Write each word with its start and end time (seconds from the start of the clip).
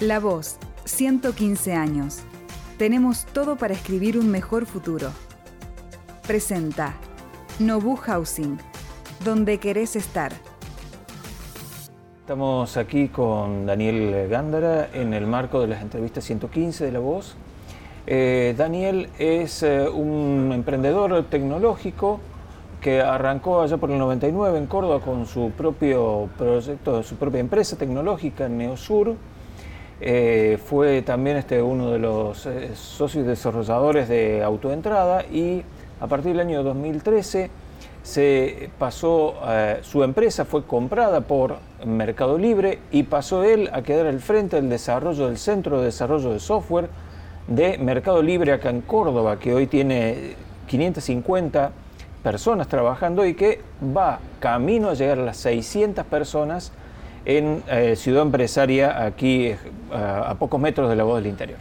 La 0.00 0.20
Voz, 0.20 0.58
115 0.84 1.72
años. 1.72 2.18
Tenemos 2.76 3.24
todo 3.24 3.56
para 3.56 3.72
escribir 3.72 4.18
un 4.18 4.30
mejor 4.30 4.66
futuro. 4.66 5.08
Presenta 6.26 6.92
Nobu 7.60 7.96
Housing, 7.96 8.58
donde 9.24 9.56
querés 9.56 9.96
estar. 9.96 10.32
Estamos 12.20 12.76
aquí 12.76 13.08
con 13.08 13.64
Daniel 13.64 14.28
Gándara 14.28 14.90
en 14.92 15.14
el 15.14 15.26
marco 15.26 15.62
de 15.62 15.68
las 15.68 15.80
entrevistas 15.80 16.24
115 16.24 16.84
de 16.84 16.92
La 16.92 16.98
Voz. 16.98 17.34
Eh, 18.06 18.54
Daniel 18.54 19.08
es 19.18 19.62
eh, 19.62 19.88
un 19.88 20.50
emprendedor 20.52 21.24
tecnológico 21.30 22.20
que 22.82 23.00
arrancó 23.00 23.62
allá 23.62 23.78
por 23.78 23.90
el 23.90 23.96
99 23.96 24.58
en 24.58 24.66
Córdoba 24.66 25.00
con 25.00 25.24
su 25.24 25.52
propio 25.52 26.28
proyecto, 26.36 27.02
su 27.02 27.16
propia 27.16 27.40
empresa 27.40 27.78
tecnológica, 27.78 28.46
Neosur 28.46 29.16
eh, 30.00 30.58
fue 30.64 31.00
también 31.02 31.38
este, 31.38 31.62
uno 31.62 31.90
de 31.90 31.98
los 31.98 32.44
eh, 32.46 32.72
socios 32.74 33.26
desarrolladores 33.26 34.08
de 34.08 34.42
Autoentrada 34.42 35.24
y 35.24 35.62
a 36.00 36.06
partir 36.06 36.32
del 36.32 36.40
año 36.40 36.62
2013 36.62 37.50
se 38.02 38.70
pasó, 38.78 39.34
eh, 39.48 39.78
su 39.82 40.04
empresa 40.04 40.44
fue 40.44 40.64
comprada 40.64 41.22
por 41.22 41.56
Mercado 41.84 42.36
Libre 42.36 42.78
y 42.92 43.04
pasó 43.04 43.42
él 43.42 43.70
a 43.72 43.82
quedar 43.82 44.06
al 44.06 44.20
frente 44.20 44.56
del 44.56 44.68
desarrollo 44.68 45.26
del 45.26 45.38
Centro 45.38 45.78
de 45.78 45.86
Desarrollo 45.86 46.32
de 46.32 46.40
Software 46.40 46.88
de 47.48 47.78
Mercado 47.78 48.22
Libre 48.22 48.52
acá 48.52 48.70
en 48.70 48.82
Córdoba, 48.82 49.38
que 49.38 49.54
hoy 49.54 49.66
tiene 49.66 50.34
550 50.68 51.72
personas 52.22 52.68
trabajando 52.68 53.24
y 53.24 53.34
que 53.34 53.60
va 53.96 54.18
camino 54.40 54.90
a 54.90 54.94
llegar 54.94 55.18
a 55.18 55.24
las 55.24 55.38
600 55.38 56.04
personas 56.06 56.72
en 57.26 57.62
eh, 57.68 57.96
Ciudad 57.96 58.22
Empresaria, 58.22 59.04
aquí 59.04 59.46
eh, 59.48 59.58
a 59.92 60.34
pocos 60.38 60.60
metros 60.60 60.88
de 60.88 60.96
la 60.96 61.04
voz 61.04 61.16
del 61.16 61.26
interior. 61.26 61.58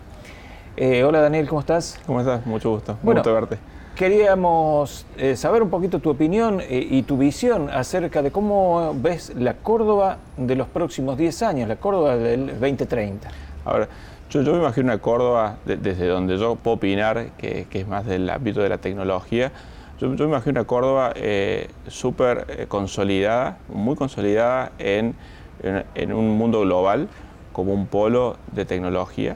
Eh, 0.77 1.03
hola 1.03 1.19
Daniel, 1.21 1.47
¿cómo 1.49 1.59
estás? 1.59 1.99
¿Cómo 2.05 2.19
estás? 2.19 2.45
Mucho 2.45 2.69
gusto. 2.69 2.97
Bueno, 3.01 3.21
gusto 3.21 3.33
verte. 3.33 3.57
Queríamos 3.95 5.05
saber 5.35 5.63
un 5.63 5.69
poquito 5.69 5.99
tu 5.99 6.09
opinión 6.09 6.61
y 6.69 7.01
tu 7.03 7.17
visión 7.17 7.69
acerca 7.69 8.21
de 8.21 8.29
cómo 8.29 8.93
ves 8.93 9.33
la 9.37 9.53
Córdoba 9.53 10.17
de 10.35 10.57
los 10.57 10.67
próximos 10.67 11.17
10 11.17 11.43
años, 11.43 11.69
la 11.69 11.77
Córdoba 11.77 12.17
del 12.17 12.47
2030. 12.59 13.29
Ahora, 13.63 13.87
yo, 14.29 14.41
yo 14.41 14.51
me 14.51 14.59
imagino 14.59 14.87
una 14.87 14.97
Córdoba 14.97 15.59
desde 15.63 16.07
donde 16.07 16.37
yo 16.37 16.55
puedo 16.55 16.75
opinar, 16.75 17.27
que, 17.37 17.67
es 17.71 17.87
más 17.87 18.05
del 18.05 18.29
ámbito 18.29 18.59
de 18.59 18.67
la 18.67 18.79
tecnología. 18.79 19.53
Yo, 20.01 20.09
me 20.09 20.21
imagino 20.25 20.59
una 20.59 20.67
Córdoba 20.67 21.13
súper 21.87 22.67
consolidada, 22.67 23.59
muy 23.69 23.95
consolidada 23.95 24.73
en 24.77 25.15
en, 25.95 26.13
un 26.13 26.37
mundo 26.37 26.61
global 26.61 27.07
como 27.51 27.73
un 27.73 27.87
polo 27.87 28.37
de 28.51 28.65
tecnología. 28.65 29.35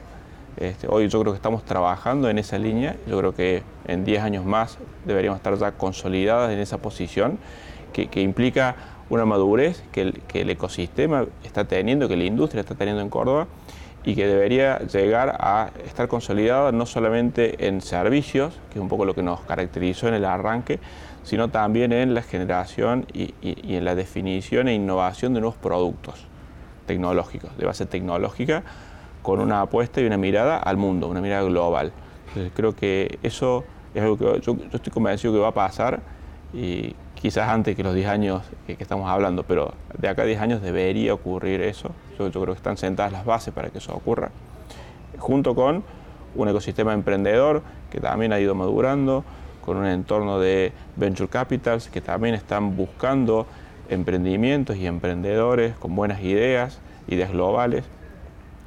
Este, 0.56 0.86
hoy 0.88 1.08
yo 1.08 1.20
creo 1.20 1.32
que 1.32 1.36
estamos 1.36 1.64
trabajando 1.64 2.28
en 2.28 2.38
esa 2.38 2.58
línea, 2.58 2.96
yo 3.06 3.18
creo 3.18 3.34
que 3.34 3.62
en 3.86 4.04
10 4.04 4.22
años 4.22 4.44
más 4.44 4.78
deberíamos 5.04 5.38
estar 5.38 5.56
ya 5.56 5.72
consolidadas 5.72 6.52
en 6.52 6.58
esa 6.58 6.78
posición, 6.78 7.38
que, 7.92 8.20
implica 8.20 8.76
una 9.10 9.24
madurez 9.24 9.82
que 9.92 10.02
el, 10.02 10.12
que 10.22 10.42
el, 10.42 10.50
ecosistema 10.50 11.26
está 11.44 11.64
teniendo, 11.66 12.08
que 12.08 12.16
la 12.16 12.24
industria 12.24 12.60
está 12.60 12.74
teniendo 12.74 13.02
en 13.02 13.10
Córdoba 13.10 13.48
y 14.04 14.14
que 14.14 14.26
debería 14.26 14.78
llegar 14.78 15.36
a 15.40 15.70
estar 15.84 16.08
consolidada 16.08 16.72
no 16.72 16.86
solamente 16.86 17.66
en 17.66 17.82
servicios, 17.82 18.58
que 18.72 18.78
es 18.78 18.82
un 18.82 18.88
poco 18.88 19.04
lo 19.04 19.14
que 19.14 19.22
nos 19.22 19.40
caracterizó 19.40 20.08
en 20.08 20.14
el 20.14 20.24
arranque, 20.24 20.78
sino 21.22 21.48
también 21.48 21.92
en 21.92 22.14
la 22.14 22.22
generación 22.22 23.06
y, 23.12 23.34
en 23.42 23.84
la 23.84 23.94
definición 23.94 24.68
e 24.68 24.74
innovación 24.74 25.34
de 25.34 25.40
nuevos 25.40 25.58
productos 25.58 26.26
tecnológicos, 26.86 27.56
de 27.58 27.66
base 27.66 27.84
tecnológica, 27.84 28.62
con 29.22 29.40
una 29.40 29.60
apuesta 29.60 30.00
y 30.00 30.06
una 30.06 30.16
mirada 30.16 30.56
al 30.56 30.78
mundo, 30.78 31.08
una 31.08 31.20
mirada 31.20 31.42
global. 31.42 31.92
Entonces 32.28 32.52
creo 32.54 32.74
que 32.74 33.18
eso 33.22 33.64
es 33.94 34.02
algo 34.02 34.16
que 34.16 34.40
yo, 34.40 34.56
estoy 34.72 34.92
convencido 34.92 35.34
que 35.34 35.40
va 35.40 35.48
a 35.48 35.54
pasar 35.54 36.00
y 36.54 36.94
quizás 37.20 37.48
antes 37.48 37.76
que 37.76 37.82
los 37.82 37.94
10 37.94 38.08
años 38.08 38.42
que, 38.66 38.76
estamos 38.78 39.08
hablando, 39.08 39.42
pero 39.42 39.74
de 39.98 40.08
acá 40.08 40.22
a 40.22 40.24
10 40.24 40.40
años 40.40 40.62
debería 40.62 41.12
ocurrir 41.12 41.60
eso. 41.60 41.90
Yo, 42.18 42.30
creo 42.30 42.46
que 42.46 42.52
están 42.52 42.76
sentadas 42.76 43.12
las 43.12 43.24
bases 43.24 43.52
para 43.52 43.70
que 43.70 43.78
eso 43.78 43.94
ocurra, 43.94 44.30
junto 45.18 45.54
con 45.54 45.84
un 46.34 46.48
ecosistema 46.48 46.92
emprendedor 46.92 47.62
que 47.90 48.00
también 48.00 48.32
ha 48.32 48.40
ido 48.40 48.54
madurando, 48.54 49.24
con 49.60 49.76
un 49.76 49.86
entorno 49.86 50.38
de 50.38 50.72
venture 50.96 51.28
capitals 51.28 51.88
que 51.88 52.00
también 52.00 52.34
están 52.34 52.76
buscando 52.76 53.46
emprendimientos 53.90 54.76
y 54.76 54.86
emprendedores 54.86 55.76
con 55.76 55.94
buenas 55.94 56.22
ideas, 56.22 56.80
ideas 57.08 57.30
globales, 57.30 57.84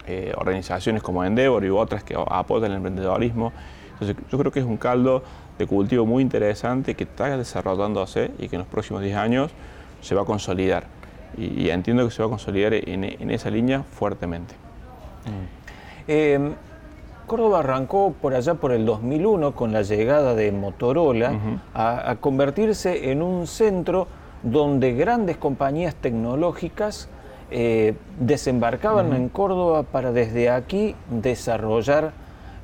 eh, 0.06 0.34
organizaciones 0.35 1.02
como 1.02 1.24
Endeavor 1.24 1.64
y 1.64 1.70
otras 1.70 2.03
que 2.03 2.16
apoyan 2.16 2.72
el 2.72 2.78
emprendedorismo. 2.78 3.53
Entonces 3.94 4.16
yo 4.30 4.38
creo 4.38 4.52
que 4.52 4.59
es 4.59 4.66
un 4.66 4.78
caldo 4.78 5.24
de 5.58 5.68
cultivo 5.68 6.06
muy 6.06 6.22
interesante 6.22 6.96
que 6.96 7.03
está 7.03 7.36
desarrollándose 7.38 8.31
y 8.40 8.50
que 8.50 8.56
en 8.56 8.62
los 8.62 8.68
próximos 8.68 9.02
10 9.02 9.16
años 9.18 9.52
se 10.02 10.16
va 10.16 10.24
a 10.24 10.25
consolidar. 10.25 10.86
Y, 11.38 11.69
entiendo 11.69 12.06
que 12.06 12.12
se 12.12 12.22
va 12.22 12.28
a 12.28 12.30
consolidar 12.30 12.74
en, 12.74 13.31
esa 13.31 13.50
línea 13.50 13.81
fuertemente. 13.84 14.53
Mm. 15.25 16.09
Em, 16.12 16.53
Córdoba 17.25 17.59
arrancó 17.59 18.14
por 18.22 18.36
allá 18.36 18.56
por 18.56 18.72
el 18.72 18.86
2001 18.86 19.56
con 19.56 19.72
la 19.72 19.81
llegada 19.81 20.36
de 20.36 20.52
Motorola 20.52 21.34
a, 21.74 22.18
convertirse 22.20 23.12
en 23.12 23.22
un 23.22 23.47
centro 23.47 24.08
donde 24.44 24.94
grandes 24.94 25.38
compañías 25.38 25.96
tecnológicas 25.96 27.08
eh, 27.50 27.96
desembarcaban 28.20 29.14
en 29.14 29.30
Córdoba 29.30 29.84
para 29.84 30.12
desde 30.12 30.50
aquí 30.50 30.96
desarrollar 31.09 32.12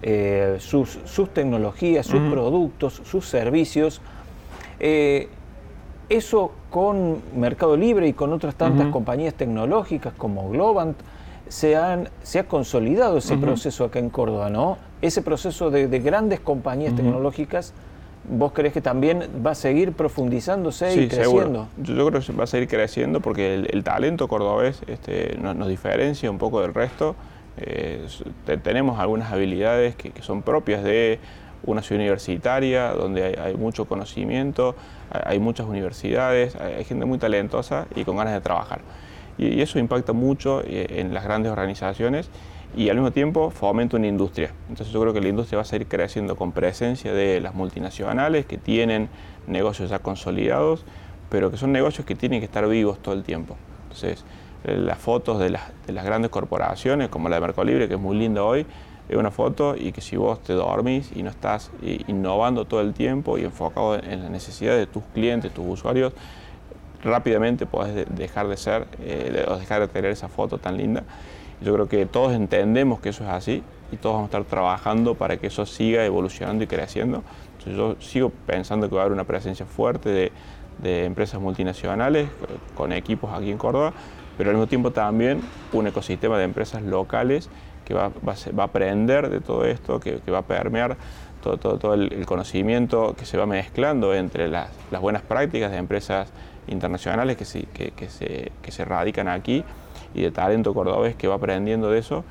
eh, 0.02 0.58
sus, 0.60 1.00
tecnologías, 1.34 2.06
sus 2.06 2.22
productos, 2.32 3.02
sus 3.06 3.26
servicios. 3.26 4.02
Eh, 4.80 5.30
eso 6.10 6.52
con 6.70 7.22
Mercado 7.36 7.78
Libre 7.78 8.08
y 8.08 8.14
con 8.14 8.34
otras 8.34 8.56
tantas 8.56 8.88
compañías 8.88 9.36
tecnológicas 9.36 10.14
como 10.18 10.50
Globant 10.50 10.98
se, 11.50 11.76
han, 11.76 12.10
se 12.24 12.40
ha 12.40 12.44
consolidado 12.46 13.18
ese 13.18 13.38
proceso 13.38 13.84
acá 13.84 14.00
en 14.00 14.10
Córdoba, 14.10 14.50
¿no? 14.50 14.78
Ese 15.02 15.22
proceso 15.22 15.70
de, 15.70 15.88
grandes 16.00 16.40
compañías 16.40 16.96
tecnológicas, 16.96 17.74
¿vos 18.30 18.52
crees 18.54 18.74
que 18.74 18.82
también 18.82 19.24
va 19.46 19.52
a 19.52 19.56
seguir 19.56 19.94
profundizándose 19.94 20.94
y 20.94 21.08
creciendo? 21.08 21.68
Yo, 21.78 22.08
creo 22.08 22.22
que 22.22 22.32
va 22.34 22.44
a 22.44 22.48
seguir 22.48 22.68
creciendo 22.68 23.20
porque 23.20 23.56
el, 23.56 23.84
talento 23.84 24.28
cordobés 24.28 24.82
este, 24.88 25.38
nos, 25.42 25.68
diferencia 25.68 26.30
un 26.30 26.38
poco 26.38 26.62
del 26.62 26.74
resto. 26.74 27.16
Eh, 27.62 28.08
tenemos 28.64 29.00
algunas 29.00 29.32
habilidades 29.32 29.96
que, 29.96 30.12
son 30.22 30.42
propias 30.42 30.84
de 30.84 31.20
una 31.64 31.82
ciudad 31.82 32.02
universitaria 32.02 32.90
donde 32.90 33.38
hay, 33.40 33.56
mucho 33.56 33.86
conocimiento, 33.86 34.76
hay, 35.12 35.40
muchas 35.40 35.68
universidades, 35.68 36.56
hay 36.56 36.84
gente 36.86 37.06
muy 37.06 37.18
talentosa 37.18 37.86
y 37.96 38.06
con 38.06 38.16
ganas 38.18 38.34
de 38.34 38.42
trabajar 38.42 38.82
y, 39.40 39.62
eso 39.62 39.80
impacta 39.80 40.14
mucho 40.14 40.62
eh, 40.64 41.00
en 41.00 41.14
las 41.14 41.24
grandes 41.24 41.52
organizaciones 41.52 42.30
y 42.76 42.90
al 42.90 42.98
mismo 42.98 43.12
tiempo 43.12 43.50
fomenta 43.50 43.98
una 43.98 44.08
industria. 44.08 44.52
Entonces 44.70 44.94
yo 44.94 45.02
creo 45.02 45.14
que 45.14 45.22
la 45.22 45.30
industria 45.30 45.58
va 45.58 45.62
a 45.64 45.66
seguir 45.66 45.88
creciendo 45.88 46.36
con 46.36 46.52
presencia 46.52 47.14
de 47.14 47.40
las 47.40 47.56
multinacionales 47.56 48.46
que 48.46 48.58
tienen 48.58 49.10
negocios 49.48 49.90
ya 49.90 50.00
consolidados, 50.00 50.86
pero 51.30 51.50
que 51.50 51.58
son 51.58 51.72
negocios 51.72 52.06
que 52.06 52.14
tienen 52.14 52.42
que 52.42 52.46
estar 52.46 52.68
vivos 52.68 53.00
todo 53.00 53.16
el 53.16 53.24
tiempo. 53.24 53.56
Entonces 53.84 54.24
las 54.64 54.98
fotos 54.98 55.40
de 55.40 55.50
las, 55.52 55.64
de 55.88 55.94
las 55.94 56.06
grandes 56.06 56.32
corporaciones, 56.32 57.10
como 57.10 57.30
la 57.30 57.38
de 57.38 57.42
Mercado 57.42 57.66
Libre, 57.66 57.88
que 57.88 57.94
es 57.96 58.00
muy 58.00 58.18
linda 58.18 58.44
hoy, 58.44 58.66
es 59.10 59.18
una 59.18 59.32
foto 59.32 59.76
y 59.76 59.92
que 59.92 60.02
si 60.02 60.18
vos 60.18 60.42
te 60.42 60.54
dormís 60.54 61.12
y 61.16 61.24
no 61.24 61.32
estás 61.32 61.72
eh, 61.82 62.04
innovando 62.08 62.66
todo 62.66 62.82
el 62.82 62.94
tiempo 62.94 63.38
y 63.38 63.44
enfocado 63.44 63.96
en 63.96 64.22
las 64.22 64.30
necesidades 64.30 64.80
de 64.80 64.88
tus 64.88 65.04
clientes, 65.14 65.52
tus 65.52 65.66
usuarios, 65.68 66.14
rápidamente 67.04 67.66
puedes 67.66 68.06
dejar 68.16 68.48
de 68.48 68.58
ser 68.58 68.88
eh, 69.02 69.46
o 69.48 69.58
dejar 69.58 69.82
de 69.82 69.88
tener 69.88 70.12
esa 70.12 70.28
foto 70.28 70.60
tan 70.60 70.78
linda. 70.78 71.04
Yo 71.62 71.74
creo 71.74 71.90
que 71.90 72.06
todos 72.06 72.34
entendemos 72.34 73.00
que 73.00 73.10
eso 73.10 73.24
es 73.24 73.30
así 73.32 73.64
y 73.92 73.98
todos 73.98 74.14
vamos 74.16 74.28
a 74.28 74.38
estar 74.38 74.44
trabajando 74.44 75.16
para 75.16 75.38
que 75.38 75.48
eso 75.48 75.66
siga 75.66 76.06
evolucionando 76.06 76.64
y 76.64 76.68
creciendo. 76.68 77.24
Entonces 77.58 77.76
yo 77.76 77.96
sigo 78.00 78.32
pensando 78.46 78.90
que 78.90 78.96
va 78.96 79.02
a 79.02 79.06
haber 79.06 79.14
una 79.14 79.26
presencia 79.26 79.66
fuerte 79.66 80.10
de, 80.10 80.32
empresas 80.82 81.42
multinacionales 81.42 82.30
con 82.74 82.94
equipos 82.94 83.34
aquí 83.34 83.52
en 83.52 83.58
Córdoba, 83.58 83.92
pero 84.40 84.52
al 84.52 84.56
mismo 84.56 84.68
tiempo 84.68 84.92
también 84.92 85.42
un 85.74 85.88
ecosistema 85.88 86.38
de 86.38 86.46
empresas 86.46 86.82
locales 86.82 87.50
que 87.84 87.94
va, 87.94 88.10
va, 88.26 88.64
a 88.64 88.66
aprender 88.66 89.30
de 89.30 89.42
todo 89.42 89.66
esto, 89.66 90.00
que, 90.00 90.22
va 90.32 90.38
a 90.38 90.44
permear 90.44 90.96
todo, 91.44 91.58
todo, 91.78 91.94
el, 91.94 92.26
conocimiento 92.26 93.18
que 93.20 93.26
se 93.26 93.38
va 93.38 93.46
mezclando 93.46 94.16
entre 94.16 94.48
las, 94.48 94.70
las 94.92 95.02
buenas 95.02 95.24
prácticas 95.24 95.72
de 95.72 95.78
empresas 95.78 96.32
internacionales 96.70 97.36
que, 97.36 97.44
se, 97.44 97.64
que, 97.64 97.92
se, 98.08 98.54
que 98.62 98.72
se 98.72 98.86
radican 98.86 99.28
aquí 99.28 99.66
y 100.14 100.22
de 100.22 100.32
talento 100.32 100.74
cordobés 100.74 101.18
que 101.18 101.28
va 101.28 101.36
aprendiendo 101.36 101.92
de 101.92 102.00
eso 102.00 102.24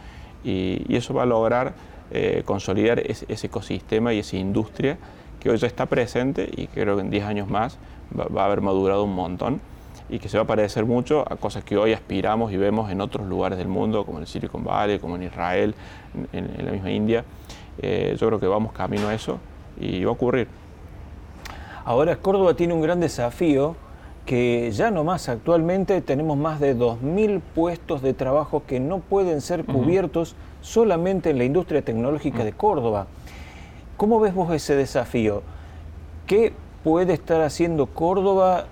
y, 0.43 0.97
eso 0.97 1.13
va 1.13 1.25
a 1.25 1.27
lograr 1.27 1.75
eh, 2.11 2.41
consolidar 2.47 3.01
ese, 3.01 3.27
ecosistema 3.47 4.15
y 4.15 4.21
esa 4.21 4.39
industria 4.39 4.97
que 5.41 5.51
hoy 5.51 5.59
ya 5.59 5.67
está 5.67 5.85
presente 5.85 6.49
y 6.57 6.69
creo 6.69 6.97
que 6.97 7.03
en 7.03 7.11
10 7.11 7.25
años 7.27 7.51
más 7.51 7.77
va, 8.19 8.45
a 8.45 8.47
haber 8.47 8.63
madurado 8.63 9.05
un 9.05 9.15
montón. 9.15 9.61
Y 10.09 10.19
que 10.19 10.29
se 10.29 10.39
va 10.39 10.45
a 10.45 10.47
parecer 10.47 10.85
mucho 10.85 11.25
a 11.31 11.37
cosas 11.37 11.65
que 11.65 11.77
hoy 11.77 11.93
aspiramos 11.93 12.53
y 12.53 12.57
vemos 12.57 12.91
en 12.91 13.01
otros 13.01 13.27
lugares 13.27 13.59
del 13.59 13.69
mundo, 13.69 14.05
como 14.05 14.19
en 14.19 14.23
el 14.23 14.29
Silicon 14.29 14.65
Valley, 14.65 14.99
como 14.99 15.17
en 15.17 15.25
Israel, 15.25 15.75
en, 16.33 16.65
la 16.65 16.73
misma 16.73 16.91
India. 16.91 17.25
Eh, 17.81 18.17
yo 18.19 18.27
creo 18.27 18.41
que 18.41 18.47
vamos 18.47 18.73
camino 18.73 19.09
a 19.09 19.15
eso 19.15 19.39
y 19.79 20.05
va 20.05 20.11
a 20.11 20.15
ocurrir. 20.15 20.49
Ahora 21.85 22.17
Córdoba 22.17 22.55
tiene 22.55 22.75
un 22.75 22.83
gran 22.83 23.01
desafío 23.01 23.77
que 24.27 24.71
ya 24.73 24.91
no 24.91 25.05
más 25.05 25.31
actualmente 25.31 26.03
tenemos 26.03 26.37
más 26.37 26.61
de 26.61 26.77
2.000 26.77 27.41
puestos 27.55 28.03
de 28.03 28.13
trabajo 28.13 28.63
que 28.67 28.79
no 28.79 28.99
pueden 28.99 29.41
ser 29.41 29.65
cubiertos 29.65 30.37
solamente 30.61 31.31
en 31.31 31.39
la 31.39 31.45
industria 31.45 31.81
tecnológica 31.81 32.45
de 32.45 32.53
Córdoba. 32.53 33.07
¿Cómo 33.97 34.21
ves 34.21 34.35
vos 34.35 34.53
ese 34.53 34.77
desafío? 34.77 35.43
¿Qué 36.27 36.53
puede 36.85 37.15
estar 37.15 37.41
haciendo 37.41 37.87
Córdoba 37.87 38.67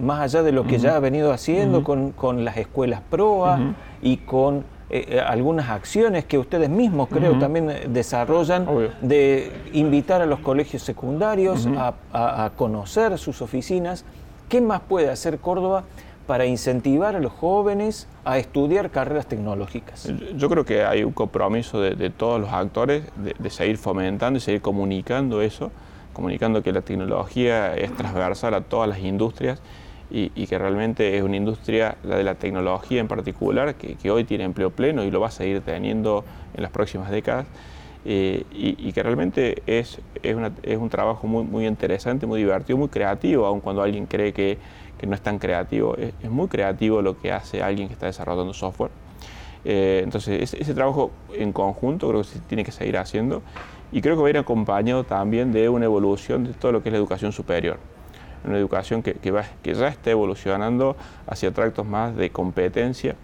más 0.00 0.20
allá 0.20 0.42
de 0.42 0.52
lo 0.52 0.66
que 0.66 0.78
ya 0.78 0.96
ha 0.96 1.00
venido 1.00 1.32
haciendo 1.32 1.84
con, 1.84 2.44
las 2.44 2.56
escuelas 2.56 3.00
PROA 3.10 3.74
y 4.00 4.18
con 4.18 4.64
eh, 4.90 5.06
eh, 5.08 5.20
algunas 5.20 5.70
acciones 5.70 6.24
que 6.24 6.38
ustedes 6.38 6.68
mismos 6.68 7.08
creo 7.08 7.38
también 7.38 7.72
desarrollan 7.88 8.66
de 9.00 9.52
invitar 9.72 10.20
a 10.20 10.26
los 10.26 10.40
colegios 10.40 10.82
secundarios 10.82 11.68
a, 12.12 12.50
conocer 12.56 13.16
sus 13.18 13.42
oficinas. 13.42 14.04
¿Qué 14.48 14.60
más 14.60 14.80
puede 14.80 15.08
hacer 15.08 15.38
Córdoba 15.38 15.84
para 16.26 16.46
incentivar 16.46 17.16
a 17.16 17.20
los 17.20 17.32
jóvenes 17.32 18.06
a 18.24 18.38
estudiar 18.38 18.90
carreras 18.90 19.26
tecnológicas? 19.26 20.12
Yo 20.36 20.48
creo 20.48 20.64
que 20.64 20.84
hay 20.84 21.04
un 21.04 21.12
compromiso 21.12 21.80
de, 21.80 22.10
todos 22.10 22.40
los 22.40 22.50
actores 22.50 23.04
de, 23.16 23.34
de 23.38 23.50
seguir 23.50 23.78
fomentando 23.78 24.38
y 24.38 24.40
seguir 24.40 24.60
comunicando 24.60 25.40
eso 25.40 25.70
comunicando 26.12 26.62
que 26.62 26.72
la 26.72 26.82
tecnología 26.82 27.74
es 27.74 27.94
transversal 27.96 28.54
a 28.54 28.60
todas 28.60 28.88
las 28.88 28.98
industrias 29.00 29.60
y, 30.14 30.46
que 30.46 30.58
realmente 30.58 31.16
es 31.16 31.22
una 31.22 31.36
industria, 31.36 31.96
la 32.02 32.16
de 32.16 32.24
la 32.24 32.34
tecnología 32.34 33.00
en 33.00 33.08
particular, 33.08 33.74
que, 33.76 34.10
hoy 34.10 34.24
tiene 34.24 34.44
empleo 34.44 34.70
pleno 34.70 35.04
y 35.04 35.10
lo 35.10 35.20
va 35.20 35.28
a 35.28 35.30
seguir 35.30 35.62
teniendo 35.62 36.24
en 36.54 36.62
las 36.62 36.70
próximas 36.70 37.10
décadas. 37.10 37.46
Eh, 38.04 38.44
y, 38.52 38.92
que 38.92 39.02
realmente 39.02 39.62
es, 39.66 40.00
es, 40.22 40.76
un 40.76 40.88
trabajo 40.90 41.26
muy, 41.26 41.44
muy 41.44 41.66
interesante, 41.66 42.26
muy 42.26 42.40
divertido, 42.40 42.76
muy 42.76 42.88
creativo, 42.88 43.46
aun 43.46 43.60
cuando 43.60 43.82
alguien 43.82 44.06
cree 44.06 44.32
que, 44.32 44.58
no 45.06 45.14
es 45.14 45.22
tan 45.22 45.38
creativo. 45.38 45.96
Es, 45.96 46.30
muy 46.30 46.48
creativo 46.48 47.00
lo 47.00 47.18
que 47.18 47.32
hace 47.32 47.62
alguien 47.62 47.88
que 47.88 47.94
está 47.94 48.06
desarrollando 48.06 48.52
software. 48.52 48.90
Eh, 49.64 50.00
entonces, 50.02 50.42
ese, 50.42 50.60
ese, 50.60 50.74
trabajo 50.74 51.12
en 51.34 51.52
conjunto 51.52 52.08
creo 52.08 52.22
que 52.22 52.28
se 52.28 52.40
tiene 52.40 52.64
que 52.64 52.72
seguir 52.72 52.98
haciendo 52.98 53.42
y 53.92 54.00
creo 54.00 54.16
que 54.16 54.22
va 54.22 54.26
a 54.26 54.30
ir 54.30 54.38
acompañado 54.38 55.04
también 55.04 55.52
de 55.52 55.68
una 55.68 55.84
evolución 55.84 56.44
de 56.44 56.52
todo 56.52 56.72
lo 56.72 56.82
que 56.82 56.88
es 56.88 56.92
la 56.92 56.98
educación 56.98 57.30
superior. 57.30 57.78
Una 58.44 58.58
educación 58.58 59.02
que, 59.02 59.14
que, 59.14 59.30
va, 59.30 59.44
que 59.62 59.74
ya 59.74 59.86
está 59.86 60.10
evolucionando 60.10 60.96
hacia 61.28 61.52
tractos 61.52 61.86
más 61.86 62.16
de 62.16 62.30
competencia, 62.30 63.14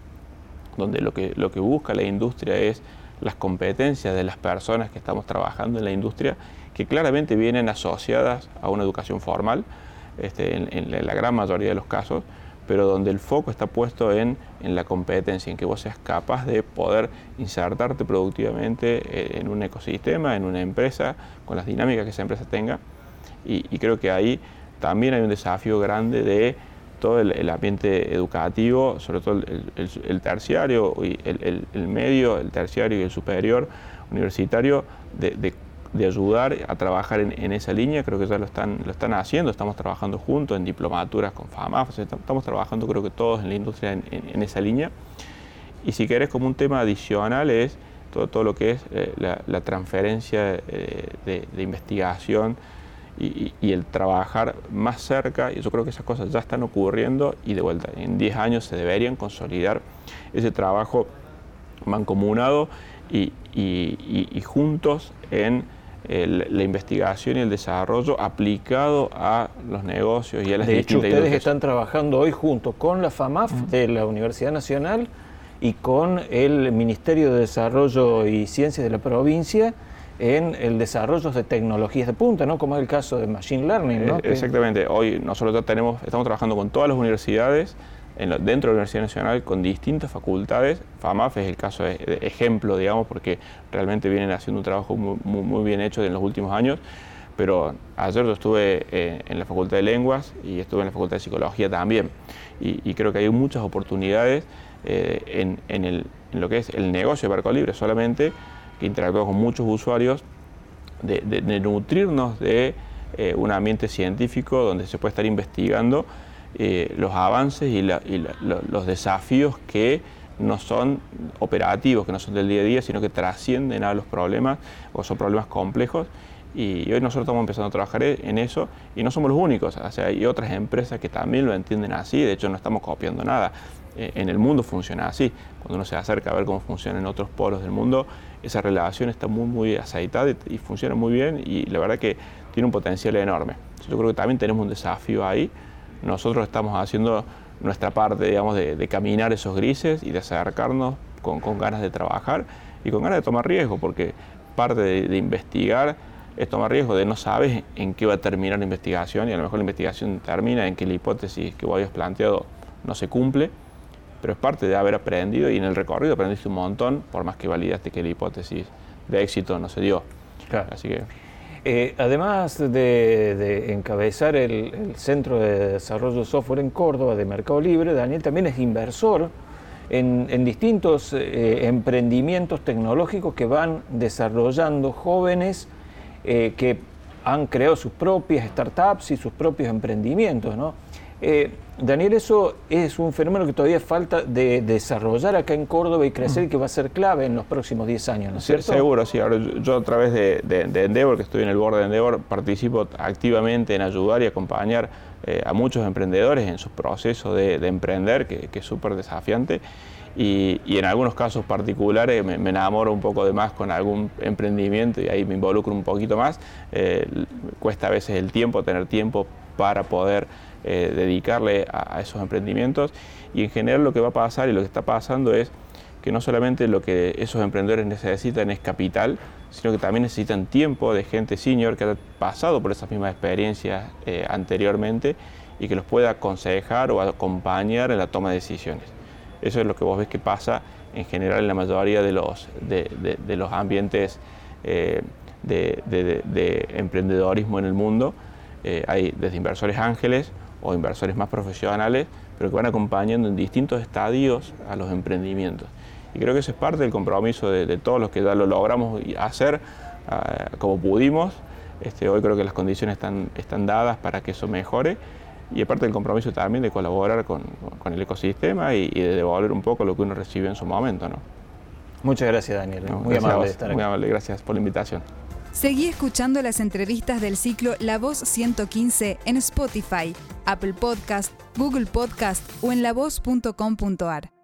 donde 0.77 1.01
lo 1.01 1.13
que, 1.13 1.33
lo 1.35 1.51
que 1.51 1.59
busca 1.59 1.93
la 1.93 2.03
industria 2.03 2.55
es 2.55 2.81
las 3.19 3.35
competencias 3.35 4.15
de 4.15 4.23
las 4.23 4.37
personas 4.37 4.89
que 4.91 4.97
estamos 4.97 5.25
trabajando 5.25 5.79
en 5.79 5.85
la 5.85 5.91
industria, 5.91 6.37
que 6.73 6.85
claramente 6.85 7.35
vienen 7.35 7.67
asociadas 7.67 8.47
a 8.61 8.69
una 8.69 8.83
educación 8.83 9.19
formal, 9.19 9.65
este, 10.17 10.55
en 10.55 11.05
la 11.05 11.13
gran 11.13 11.35
mayoría 11.35 11.69
de 11.69 11.75
los 11.75 11.85
casos, 11.85 12.23
pero 12.69 12.85
donde 12.85 13.09
el 13.09 13.17
foco 13.17 13.49
está 13.49 13.65
puesto 13.65 14.11
en, 14.11 14.37
la 14.61 14.83
competencia, 14.83 15.49
en 15.49 15.57
que 15.57 15.65
vos 15.65 15.81
seas 15.81 15.97
capaz 16.03 16.45
de 16.45 16.61
poder 16.61 17.09
insertarte 17.39 18.05
productivamente 18.05 19.01
eh, 19.05 19.39
en 19.39 19.47
un 19.47 19.63
ecosistema, 19.63 20.35
en 20.35 20.45
una 20.45 20.61
empresa, 20.61 21.15
con 21.47 21.57
las 21.57 21.65
dinámicas 21.65 22.03
que 22.03 22.11
esa 22.11 22.21
empresa 22.21 22.45
tenga. 22.45 22.77
Y, 23.43 23.63
creo 23.79 23.99
que 23.99 24.11
ahí 24.11 24.39
también 24.79 25.15
hay 25.15 25.21
un 25.21 25.29
desafío 25.29 25.79
grande 25.79 26.21
de 26.21 26.55
todo 26.99 27.19
el, 27.19 27.49
ambiente 27.49 28.13
educativo, 28.13 28.99
sobre 28.99 29.21
todo 29.21 29.41
el, 29.75 30.21
terciario, 30.21 30.93
el, 31.01 31.65
el, 31.73 31.87
medio, 31.87 32.37
el 32.37 32.51
terciario 32.51 32.99
y 32.99 33.01
el 33.01 33.09
superior 33.09 33.67
universitario, 34.11 34.85
de, 35.17 35.31
de 35.31 35.53
de 35.93 36.05
ayudar 36.05 36.55
a 36.67 36.75
trabajar 36.75 37.19
en, 37.19 37.51
esa 37.51 37.73
línea, 37.73 38.03
creo 38.03 38.19
que 38.19 38.27
ya 38.27 38.37
lo 38.37 38.45
están, 38.45 38.79
lo 38.85 38.91
están 38.91 39.13
haciendo, 39.13 39.49
estamos 39.49 39.75
trabajando 39.75 40.19
juntos 40.19 40.55
en 40.57 40.65
diplomaturas 40.65 41.31
con 41.31 41.47
FAMAF, 41.47 41.97
estamos 41.97 42.43
trabajando 42.43 42.87
creo 42.87 43.01
que 43.01 43.09
todos 43.09 43.41
en 43.41 43.49
la 43.49 43.55
industria 43.55 43.93
en, 43.93 44.43
esa 44.43 44.61
línea. 44.61 44.91
Y 45.83 45.93
si 45.93 46.07
querés 46.07 46.29
como 46.29 46.45
un 46.45 46.53
tema 46.53 46.81
adicional 46.81 47.49
es 47.49 47.77
todo, 48.13 48.27
todo 48.27 48.43
lo 48.43 48.53
que 48.53 48.71
es 48.71 48.81
eh, 48.91 49.13
la, 49.17 49.61
transferencia 49.61 50.61
eh, 50.67 51.07
de, 51.25 51.63
investigación 51.63 52.55
y, 53.19 53.51
el 53.61 53.83
trabajar 53.85 54.55
más 54.71 55.01
cerca, 55.01 55.51
y 55.51 55.59
yo 55.61 55.71
creo 55.71 55.83
que 55.83 55.89
esas 55.89 56.05
cosas 56.05 56.31
ya 56.31 56.39
están 56.39 56.61
ocurriendo 56.63 57.35
y 57.45 57.53
de 57.53 57.61
vuelta, 57.61 57.89
en 57.97 58.17
10 58.17 58.35
años 58.37 58.63
se 58.63 58.75
deberían 58.75 59.15
consolidar 59.15 59.81
ese 60.33 60.51
trabajo 60.51 61.07
mancomunado 61.85 62.69
y, 63.09 63.33
y 63.53 64.41
juntos 64.41 65.11
en 65.31 65.65
la 66.09 66.63
investigación 66.63 67.37
y 67.37 67.41
el 67.41 67.51
desarrollo 67.51 68.19
aplicado 68.19 69.11
a 69.13 69.49
los 69.69 69.83
negocios 69.83 70.45
y 70.45 70.53
a 70.53 70.57
las 70.57 70.65
De 70.65 70.79
hecho, 70.79 70.97
ustedes 70.97 71.31
están 71.31 71.59
trabajando 71.59 72.17
hoy 72.17 72.31
junto 72.31 72.71
con 72.71 73.03
la 73.03 73.11
FAMAF 73.11 73.51
de 73.69 73.87
la 73.87 74.07
Universidad 74.07 74.51
Nacional 74.51 75.07
y 75.61 75.73
con 75.73 76.19
el 76.31 76.71
Ministerio 76.71 77.31
de 77.31 77.41
Desarrollo 77.41 78.25
y 78.25 78.47
Ciencias 78.47 78.83
de 78.83 78.89
la 78.89 78.97
provincia 78.97 79.75
en 80.17 80.55
el 80.55 80.79
desarrollo 80.79 81.31
de 81.31 81.43
tecnologías 81.43 82.07
de 82.07 82.13
punta, 82.13 82.45
¿no? 82.45 82.57
Como 82.57 82.75
es 82.75 82.81
el 82.81 82.87
caso 82.87 83.17
de 83.17 83.27
Machine 83.27 83.67
Learning, 83.67 84.05
¿no? 84.05 84.17
Eh, 84.17 84.21
exactamente. 84.23 84.87
Hoy 84.87 85.21
nosotros 85.23 85.53
ya 85.53 85.61
tenemos, 85.61 86.01
estamos 86.03 86.25
trabajando 86.25 86.55
con 86.55 86.71
todas 86.71 86.89
las 86.89 86.97
universidades 86.97 87.75
dentro 88.19 88.71
de 88.71 88.75
la 88.75 88.81
Universidad 88.81 89.03
Nacional 89.03 89.43
con 89.43 89.61
distintas 89.61 90.11
facultades. 90.11 90.81
FAMAF 90.99 91.37
es 91.37 91.47
el 91.47 91.55
caso 91.55 91.83
de, 91.83 92.19
ejemplo, 92.21 92.77
digamos, 92.77 93.07
porque 93.07 93.39
realmente 93.71 94.09
vienen 94.09 94.31
haciendo 94.31 94.59
un 94.59 94.63
trabajo 94.63 94.97
muy, 94.97 95.63
bien 95.63 95.79
hecho 95.79 96.03
en 96.03 96.13
los 96.13 96.21
últimos 96.21 96.51
años. 96.51 96.79
Pero 97.37 97.73
ayer 97.95 98.25
yo 98.25 98.33
estuve 98.33 98.85
eh, 98.91 99.21
en 99.25 99.39
la 99.39 99.45
Facultad 99.45 99.77
de 99.77 99.83
Lenguas 99.83 100.33
y 100.43 100.59
estuve 100.59 100.81
en 100.81 100.87
la 100.87 100.91
Facultad 100.91 101.15
de 101.15 101.21
Psicología 101.21 101.69
también. 101.69 102.09
Y, 102.59 102.93
creo 102.93 103.13
que 103.13 103.19
hay 103.19 103.29
muchas 103.29 103.63
oportunidades 103.63 104.43
eh, 104.83 105.55
en, 105.69 106.05
lo 106.33 106.49
que 106.49 106.57
es 106.57 106.69
el 106.71 106.91
negocio 106.91 107.29
de 107.29 107.35
Barco 107.35 107.53
Libre, 107.53 107.73
solamente 107.73 108.33
que 108.81 108.85
interactuamos 108.85 109.33
con 109.33 109.41
muchos 109.41 109.65
usuarios, 109.67 110.23
de, 111.01 111.59
nutrirnos 111.61 112.37
de 112.39 112.75
eh, 113.17 113.33
un 113.37 113.53
ambiente 113.53 113.87
científico 113.87 114.57
donde 114.63 114.85
se 114.85 114.97
puede 114.97 115.11
estar 115.11 115.25
investigando 115.25 116.05
eh, 116.55 116.93
los 116.97 117.13
avances 117.13 117.69
y, 117.69 117.81
los 117.81 118.85
desafíos 118.85 119.57
que 119.67 120.01
no 120.39 120.57
son 120.57 120.99
operativos, 121.39 122.05
que 122.05 122.11
no 122.11 122.19
son 122.19 122.33
del 122.33 122.47
día 122.47 122.61
a 122.61 122.63
día, 122.63 122.81
sino 122.81 123.01
que 123.01 123.09
trascienden 123.09 123.83
a 123.83 123.93
los 123.93 124.05
problemas 124.05 124.57
o 124.93 125.03
son 125.03 125.17
problemas 125.17 125.45
complejos. 125.47 126.07
Y 126.55 126.91
hoy 126.91 126.99
nosotros 126.99 127.25
estamos 127.25 127.41
empezando 127.41 127.67
a 127.67 127.71
trabajar 127.71 128.01
en 128.01 128.37
eso 128.39 128.69
y 128.95 129.03
no 129.03 129.11
somos 129.11 129.29
los 129.29 129.37
únicos. 129.37 129.77
O 129.77 129.91
sea, 129.91 130.05
hay 130.07 130.25
otras 130.25 130.51
empresas 130.51 130.99
que 130.99 131.07
también 131.07 131.45
lo 131.45 131.53
entienden 131.53 131.93
así, 131.93 132.21
de 132.21 132.31
hecho 132.31 132.49
no 132.49 132.55
estamos 132.55 132.81
copiando 132.81 133.23
nada. 133.23 133.51
Eh, 133.95 134.11
en 134.15 134.29
el 134.29 134.39
mundo 134.39 134.63
funciona 134.63 135.07
así. 135.07 135.31
Cuando 135.59 135.75
uno 135.75 135.85
se 135.85 135.95
acerca 135.95 136.31
a 136.31 136.33
ver 136.33 136.45
cómo 136.45 136.59
funciona 136.59 136.99
en 136.99 137.05
otros 137.05 137.29
polos 137.29 137.61
del 137.61 137.71
mundo, 137.71 138.07
esa 138.41 138.61
relación 138.61 139.09
está 139.09 139.27
muy, 139.27 139.45
muy 139.45 139.75
aceitada 139.75 140.33
y, 140.47 140.57
funciona 140.57 140.95
muy 140.95 141.13
bien 141.13 141.43
y 141.45 141.65
la 141.65 141.79
verdad 141.79 141.99
que 141.99 142.17
tiene 142.53 142.65
un 142.65 142.71
potencial 142.71 143.15
enorme. 143.17 143.55
Yo 143.89 143.97
creo 143.97 144.09
que 144.09 144.15
también 144.15 144.37
tenemos 144.37 144.63
un 144.63 144.69
desafío 144.69 145.27
ahí 145.27 145.51
nosotros 146.01 146.43
estamos 146.43 146.77
haciendo 146.77 147.25
nuestra 147.61 147.91
parte, 147.91 148.25
digamos, 148.25 148.55
de, 148.55 148.87
caminar 148.87 149.33
esos 149.33 149.55
grises 149.55 150.03
y 150.03 150.11
de 150.11 150.19
acercarnos 150.19 150.95
con, 151.21 151.41
ganas 151.57 151.81
de 151.81 151.89
trabajar 151.89 152.45
y 152.83 152.91
con 152.91 153.03
ganas 153.03 153.17
de 153.17 153.21
tomar 153.21 153.47
riesgo, 153.47 153.77
porque 153.77 154.13
parte 154.55 154.81
de, 154.81 155.17
investigar 155.17 155.97
es 156.37 156.47
tomar 156.49 156.71
riesgo 156.71 156.95
de 156.95 157.05
no 157.05 157.15
sabes 157.15 157.63
en 157.75 157.93
qué 157.93 158.05
va 158.05 158.13
a 158.13 158.17
terminar 158.17 158.59
la 158.59 158.63
investigación 158.63 159.27
y 159.27 159.33
a 159.33 159.37
lo 159.37 159.43
mejor 159.43 159.59
la 159.59 159.63
investigación 159.63 160.19
termina 160.19 160.67
en 160.67 160.75
que 160.75 160.85
la 160.85 160.93
hipótesis 160.93 161.53
que 161.55 161.65
vos 161.65 161.75
habías 161.75 161.89
planteado 161.89 162.45
no 162.85 162.95
se 162.95 163.09
cumple, 163.09 163.51
pero 164.21 164.33
es 164.33 164.39
parte 164.39 164.67
de 164.67 164.75
haber 164.75 164.95
aprendido 164.95 165.49
y 165.49 165.57
en 165.57 165.65
el 165.65 165.75
recorrido 165.75 166.13
aprendiste 166.13 166.47
un 166.47 166.55
montón, 166.55 167.03
por 167.11 167.25
más 167.25 167.35
que 167.35 167.47
validaste 167.49 167.91
que 167.91 168.01
la 168.01 168.09
hipótesis 168.09 168.65
de 169.09 169.21
éxito 169.21 169.59
no 169.59 169.67
se 169.67 169.81
dio. 169.81 170.03
Así 170.71 170.87
que 170.87 171.03
eh, 171.71 171.93
además 171.99 172.57
de, 172.57 173.71
encabezar 173.71 174.35
el, 174.35 174.93
Centro 174.95 175.39
de 175.39 175.73
Desarrollo 175.73 176.21
de 176.21 176.25
Software 176.25 176.61
en 176.61 176.71
Córdoba 176.71 177.15
de 177.15 177.25
Mercado 177.25 177.61
Libre, 177.61 177.93
Daniel 177.93 178.23
también 178.23 178.47
es 178.47 178.57
inversor 178.57 179.29
en, 179.91 180.43
distintos 180.43 181.13
eh, 181.13 181.67
emprendimientos 181.67 182.61
tecnológicos 182.61 183.35
que 183.35 183.45
van 183.45 183.83
desarrollando 183.89 184.91
jóvenes 184.91 185.67
eh, 186.23 186.55
que 186.57 186.79
han 187.23 187.45
creado 187.45 187.75
sus 187.75 187.91
propias 187.91 188.47
startups 188.47 189.11
y 189.11 189.17
sus 189.17 189.31
propios 189.31 189.69
emprendimientos. 189.69 190.57
¿no? 190.57 190.73
Eh, 191.21 191.51
Daniel, 191.81 192.13
eso 192.13 192.55
es 192.69 192.99
un 192.99 193.13
fenómeno 193.13 193.45
que 193.45 193.53
todavía 193.53 193.79
falta 193.79 194.21
de 194.21 194.61
desarrollar 194.61 195.35
acá 195.35 195.53
en 195.53 195.65
Córdoba 195.65 196.05
y 196.05 196.11
crecer 196.11 196.45
y 196.45 196.47
que 196.49 196.57
va 196.57 196.65
a 196.65 196.69
ser 196.69 196.91
clave 196.91 197.25
en 197.25 197.35
los 197.35 197.45
próximos 197.45 197.87
10 197.87 198.09
años, 198.09 198.33
¿no 198.33 198.39
es 198.39 198.45
cierto? 198.45 198.73
Seguro, 198.73 199.05
sí. 199.05 199.19
Ahora, 199.19 199.37
yo 199.37 199.77
a 199.77 199.83
través 199.83 200.11
de, 200.13 200.41
Endeavor, 200.83 201.15
que 201.15 201.23
estoy 201.23 201.43
en 201.43 201.49
el 201.49 201.57
board 201.57 201.77
de 201.77 201.83
Endeavor, 201.85 202.19
participo 202.21 202.87
activamente 202.97 203.75
en 203.75 203.81
ayudar 203.81 204.21
y 204.21 204.25
acompañar 204.25 204.89
eh, 205.23 205.41
a 205.45 205.53
muchos 205.53 205.85
emprendedores 205.85 206.47
en 206.49 206.57
su 206.57 206.69
proceso 206.69 207.33
de, 207.33 207.55
emprender, 207.65 208.27
que, 208.27 208.49
es 208.51 208.65
súper 208.65 208.95
desafiante. 208.95 209.61
Y, 210.15 210.59
en 210.65 210.85
algunos 210.85 211.13
casos 211.13 211.45
particulares 211.45 212.23
me, 212.25 212.35
enamoro 212.35 212.91
un 212.91 212.99
poco 212.99 213.25
de 213.25 213.33
más 213.33 213.51
con 213.51 213.71
algún 213.71 214.11
emprendimiento 214.19 215.01
y 215.01 215.07
ahí 215.07 215.25
me 215.25 215.35
involucro 215.35 215.73
un 215.73 215.83
poquito 215.83 216.17
más. 216.17 216.39
Eh, 216.71 217.07
cuesta 217.59 217.87
a 217.87 217.89
veces 217.89 218.17
el 218.17 218.31
tiempo, 218.31 218.63
tener 218.63 218.85
tiempo 218.85 219.27
para 219.57 219.83
poder 219.83 220.27
eh, 220.63 220.91
dedicarle 220.95 221.65
a, 221.71 222.01
esos 222.01 222.21
emprendimientos. 222.21 222.91
Y 223.33 223.43
en 223.43 223.49
general 223.49 223.83
lo 223.83 223.93
que 223.93 223.99
va 223.99 224.09
a 224.09 224.11
pasar 224.11 224.49
y 224.49 224.53
lo 224.53 224.61
que 224.61 224.65
está 224.65 224.81
pasando 224.81 225.33
es 225.33 225.51
que 226.01 226.11
no 226.11 226.21
solamente 226.21 226.67
lo 226.67 226.81
que 226.81 227.15
esos 227.17 227.41
emprendedores 227.41 227.85
necesitan 227.85 228.49
es 228.51 228.59
capital, 228.59 229.19
sino 229.51 229.71
que 229.71 229.77
también 229.77 230.03
necesitan 230.03 230.45
tiempo 230.45 230.93
de 230.93 231.03
gente 231.03 231.37
senior 231.37 231.75
que 231.75 231.83
ha 231.83 231.97
pasado 232.19 232.61
por 232.61 232.71
esas 232.71 232.89
mismas 232.89 233.11
experiencias 233.11 233.85
eh, 234.05 234.25
anteriormente 234.29 235.15
y 235.59 235.67
que 235.67 235.75
los 235.75 235.85
pueda 235.85 236.11
aconsejar 236.11 236.91
o 236.91 237.01
acompañar 237.01 237.91
en 237.91 237.97
la 237.97 238.07
toma 238.07 238.29
de 238.29 238.35
decisiones. 238.35 238.98
Eso 239.41 239.59
es 239.61 239.65
lo 239.65 239.75
que 239.75 239.83
vos 239.83 239.97
ves 239.97 240.07
que 240.07 240.19
pasa 240.19 240.61
en 240.93 241.05
general 241.05 241.39
en 241.39 241.47
la 241.47 241.53
mayoría 241.53 242.01
de 242.01 242.11
los, 242.11 242.47
de, 242.61 243.35
los 243.35 243.51
ambientes 243.51 244.19
eh, 244.63 245.01
de, 245.43 246.67
emprendedorismo 246.75 247.59
en 247.59 247.65
el 247.65 247.73
mundo. 247.73 248.13
Eh, 248.63 248.83
hay 248.87 249.13
desde 249.17 249.37
inversores 249.37 249.77
ángeles 249.77 250.31
o 250.61 250.73
inversores 250.73 251.15
más 251.15 251.29
profesionales, 251.29 252.07
pero 252.37 252.49
que 252.49 252.55
van 252.55 252.65
acompañando 252.65 253.27
en 253.27 253.35
distintos 253.35 253.81
estadios 253.81 254.53
a 254.69 254.75
los 254.75 254.91
emprendimientos. 254.91 255.67
Y 256.13 256.19
creo 256.19 256.33
que 256.33 256.39
eso 256.39 256.51
es 256.51 256.57
parte 256.57 256.79
del 256.79 256.91
compromiso 256.91 257.51
de, 257.51 257.77
todos 257.77 257.99
los 257.99 258.09
que 258.09 258.23
ya 258.23 258.35
lo 258.35 258.45
logramos 258.47 259.01
hacer 259.17 259.61
ah, 260.07 260.49
como 260.57 260.77
pudimos. 260.79 261.33
Este, 261.81 262.09
hoy 262.09 262.21
creo 262.21 262.35
que 262.35 262.43
las 262.43 262.53
condiciones 262.53 262.93
están, 262.93 263.29
están 263.35 263.65
dadas 263.65 263.97
para 263.97 264.21
que 264.21 264.31
eso 264.31 264.47
mejore 264.47 264.97
y 265.53 265.61
aparte 265.61 265.85
del 265.85 265.93
compromiso 265.93 266.31
también 266.31 266.61
de 266.63 266.71
colaborar 266.71 267.25
con, 267.25 267.43
el 267.85 268.01
ecosistema 268.01 268.75
y, 268.75 268.89
de 268.89 269.15
devolver 269.15 269.51
un 269.51 269.61
poco 269.61 269.85
lo 269.85 269.95
que 269.95 270.03
uno 270.03 270.13
recibió 270.13 270.49
en 270.49 270.55
su 270.55 270.65
momento. 270.65 271.09
¿no? 271.09 271.17
Muchas 272.03 272.27
gracias 272.27 272.57
Daniel, 272.57 272.85
muy 272.91 273.15
amable 273.15 273.45
de 273.45 273.51
estar 273.51 273.73
Muy 273.73 273.83
amable, 273.83 274.07
gracias 274.07 274.41
por 274.41 274.55
la 274.55 274.59
invitación. 274.59 275.01
Seguí 275.51 275.87
escuchando 275.87 276.41
las 276.41 276.59
entrevistas 276.59 277.21
del 277.21 277.35
ciclo 277.35 277.73
La 277.79 277.97
Voz 277.97 278.19
115 278.19 279.17
en 279.25 279.37
Spotify, 279.37 280.15
Apple 280.45 280.73
Podcast, 280.73 281.33
Google 281.57 281.87
Podcast 281.87 282.43
o 282.61 282.71
en 282.71 282.83
lavoz.com.ar. 282.83 284.38